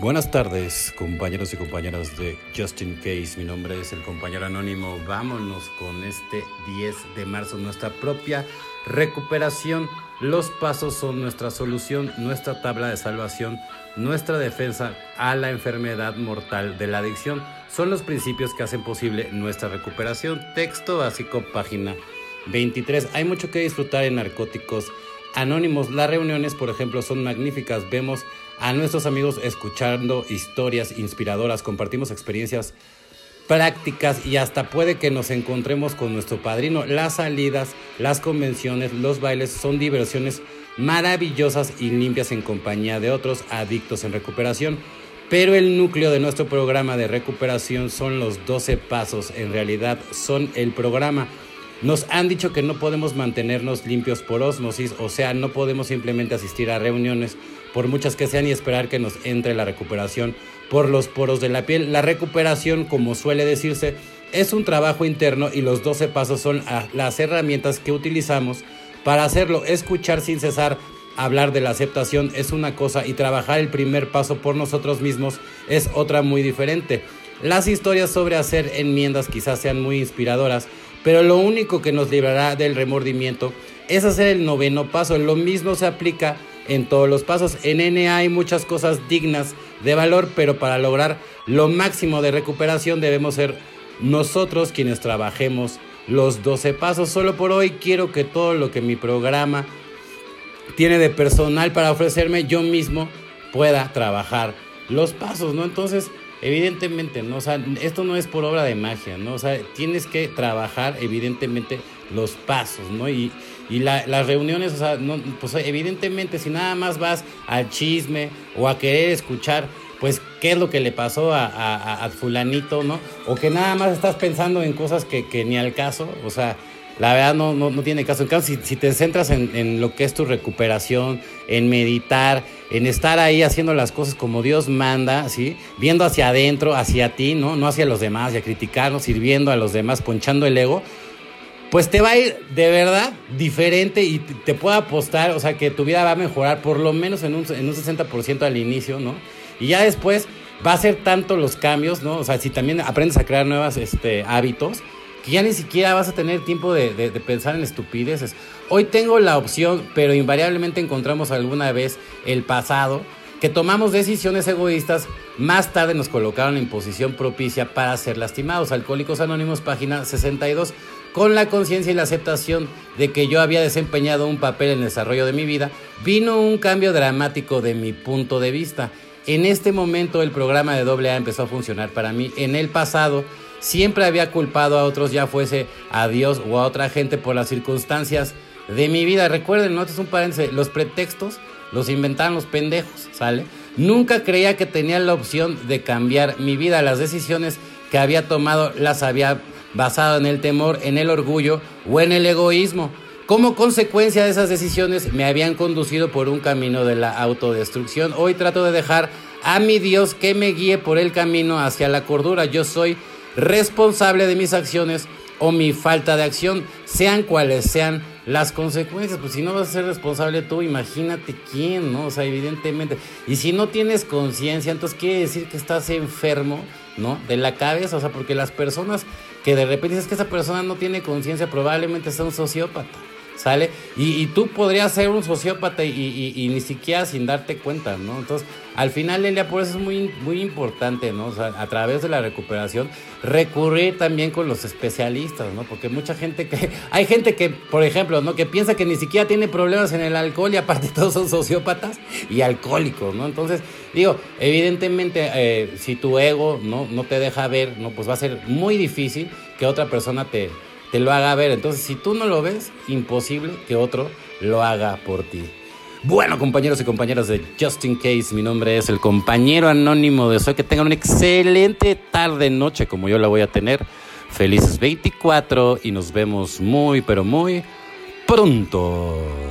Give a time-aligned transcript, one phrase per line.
[0.00, 3.34] Buenas tardes, compañeros y compañeras de Justin Case.
[3.36, 4.96] Mi nombre es el compañero anónimo.
[5.08, 6.44] Vámonos con este
[6.78, 8.46] 10 de marzo, nuestra propia
[8.86, 9.90] recuperación.
[10.20, 13.58] Los pasos son nuestra solución, nuestra tabla de salvación,
[13.96, 17.42] nuestra defensa a la enfermedad mortal de la adicción.
[17.68, 20.40] Son los principios que hacen posible nuestra recuperación.
[20.54, 21.96] Texto básico, página
[22.46, 23.08] 23.
[23.14, 24.92] Hay mucho que disfrutar en narcóticos
[25.40, 25.90] anónimos.
[25.90, 27.88] Las reuniones, por ejemplo, son magníficas.
[27.90, 28.24] Vemos
[28.58, 32.74] a nuestros amigos escuchando historias inspiradoras, compartimos experiencias
[33.46, 36.84] prácticas y hasta puede que nos encontremos con nuestro padrino.
[36.84, 40.42] Las salidas, las convenciones, los bailes son diversiones
[40.76, 44.78] maravillosas y limpias en compañía de otros adictos en recuperación.
[45.30, 50.50] Pero el núcleo de nuestro programa de recuperación son los 12 pasos, en realidad son
[50.54, 51.28] el programa.
[51.80, 56.34] Nos han dicho que no podemos mantenernos limpios por osmosis, o sea, no podemos simplemente
[56.34, 57.36] asistir a reuniones,
[57.72, 60.34] por muchas que sean, y esperar que nos entre la recuperación
[60.70, 61.92] por los poros de la piel.
[61.92, 63.94] La recuperación, como suele decirse,
[64.32, 66.62] es un trabajo interno y los 12 pasos son
[66.94, 68.64] las herramientas que utilizamos
[69.04, 69.64] para hacerlo.
[69.64, 70.78] Escuchar sin cesar,
[71.16, 75.40] hablar de la aceptación es una cosa y trabajar el primer paso por nosotros mismos
[75.68, 77.02] es otra muy diferente.
[77.42, 80.66] Las historias sobre hacer enmiendas quizás sean muy inspiradoras,
[81.04, 83.52] pero lo único que nos librará del remordimiento
[83.88, 85.16] es hacer el noveno paso.
[85.18, 87.58] Lo mismo se aplica en todos los pasos.
[87.62, 93.00] En NA hay muchas cosas dignas de valor, pero para lograr lo máximo de recuperación
[93.00, 93.56] debemos ser
[94.00, 95.78] nosotros quienes trabajemos
[96.08, 97.08] los 12 pasos.
[97.08, 99.64] Solo por hoy quiero que todo lo que mi programa
[100.76, 103.08] tiene de personal para ofrecerme, yo mismo
[103.52, 104.54] pueda trabajar
[104.88, 105.64] los pasos, ¿no?
[105.64, 107.36] Entonces, Evidentemente, ¿no?
[107.36, 109.34] O sea, esto no es por obra de magia, ¿no?
[109.34, 111.80] O sea, tienes que trabajar, evidentemente,
[112.14, 113.08] los pasos, ¿no?
[113.08, 113.32] Y,
[113.68, 118.68] y las reuniones, o sea, no, pues evidentemente, si nada más vas al chisme o
[118.68, 119.66] a querer escuchar,
[120.00, 123.00] pues, qué es lo que le pasó a, a, fulanito, ¿no?
[123.26, 126.56] O que nada más estás pensando en cosas que, que ni al caso, o sea,
[126.98, 128.22] la verdad no, no, no tiene caso.
[128.24, 132.42] En cambio, si, si te centras en, en, lo que es tu recuperación, en meditar,
[132.70, 135.56] en estar ahí haciendo las cosas como Dios manda, ¿sí?
[135.78, 137.56] Viendo hacia adentro, hacia ti, ¿no?
[137.56, 140.82] No hacia los demás, y a criticarnos, sirviendo a los demás, ponchando el ego,
[141.70, 145.70] pues te va a ir de verdad diferente y te, puedo apostar, o sea, que
[145.70, 148.98] tu vida va a mejorar por lo menos en un, en un 60% al inicio,
[148.98, 149.14] ¿no?
[149.60, 150.26] Y ya después
[150.66, 152.18] va a ser tanto los cambios, ¿no?
[152.18, 154.82] O sea, si también aprendes a crear nuevos este, hábitos,
[155.24, 156.90] que ya ni siquiera vas a tener tiempo de,
[157.26, 158.34] pensar en estupideces.
[158.68, 163.02] Hoy tengo la opción, pero invariablemente encontramos alguna vez el pasado,
[163.40, 165.06] que tomamos decisiones egoístas,
[165.38, 168.72] más tarde nos colocaron en posición propicia para ser lastimados.
[168.72, 170.74] Alcohólicos Anónimos, página 62.
[171.12, 172.68] Con la conciencia y la aceptación
[172.98, 175.70] de que yo había desempeñado un papel en el desarrollo de mi vida,
[176.04, 178.90] vino un cambio dramático de mi punto de vista.
[179.26, 182.32] En este momento el programa de AA empezó a funcionar para mí.
[182.36, 183.24] En el pasado
[183.60, 187.48] Siempre había culpado a otros, ya fuese a Dios o a otra gente por las
[187.48, 188.34] circunstancias
[188.68, 189.28] de mi vida.
[189.28, 191.38] Recuerden, no, es un paréntesis, los pretextos
[191.72, 193.44] los inventaron los pendejos, ¿sale?
[193.76, 196.82] Nunca creía que tenía la opción de cambiar mi vida.
[196.82, 197.58] Las decisiones
[197.90, 199.40] que había tomado las había
[199.74, 201.60] basado en el temor, en el orgullo
[201.90, 202.90] o en el egoísmo.
[203.26, 208.14] Como consecuencia de esas decisiones me habían conducido por un camino de la autodestrucción.
[208.16, 209.10] Hoy trato de dejar
[209.42, 212.46] a mi Dios que me guíe por el camino hacia la cordura.
[212.46, 212.96] Yo soy
[213.38, 219.18] responsable de mis acciones o mi falta de acción, sean cuales sean las consecuencias.
[219.20, 222.06] Pues si no vas a ser responsable tú, imagínate quién, ¿no?
[222.06, 222.98] O sea, evidentemente.
[223.26, 226.64] Y si no tienes conciencia, entonces quiere decir que estás enfermo,
[226.96, 227.18] ¿no?
[227.28, 229.06] De la cabeza, o sea, porque las personas
[229.44, 232.98] que de repente dices que esa persona no tiene conciencia, probablemente sea un sociópata.
[233.38, 233.70] ¿Sale?
[233.96, 238.18] Y, tú podrías ser un sociópata y, ni siquiera sin darte cuenta, ¿no?
[238.18, 241.26] Entonces, al final, Elia, por eso es muy, muy importante, ¿no?
[241.26, 242.88] O sea, a través de la recuperación,
[243.22, 245.62] recurrir también con los especialistas, ¿no?
[245.62, 248.34] Porque mucha gente que, hay gente que, por ejemplo, ¿no?
[248.34, 251.98] Que piensa que ni siquiera tiene problemas en el alcohol y aparte todos son sociópatas
[252.28, 253.26] y alcohólicos, ¿no?
[253.26, 253.62] Entonces,
[253.94, 256.86] digo, evidentemente, eh, si tu ego, ¿no?
[256.90, 257.90] No te deja ver, ¿no?
[257.90, 260.50] Pues va a ser muy difícil que otra persona te
[260.92, 261.50] te lo haga ver.
[261.50, 265.44] Entonces, si tú no lo ves, imposible que otro lo haga por ti.
[266.04, 270.54] Bueno, compañeros y compañeras de Justin Case, mi nombre es el compañero anónimo de Soy.
[270.54, 273.84] Que tengan una excelente tarde, noche, como yo la voy a tener.
[274.30, 277.62] Felices 24 y nos vemos muy, pero muy
[278.26, 279.47] pronto.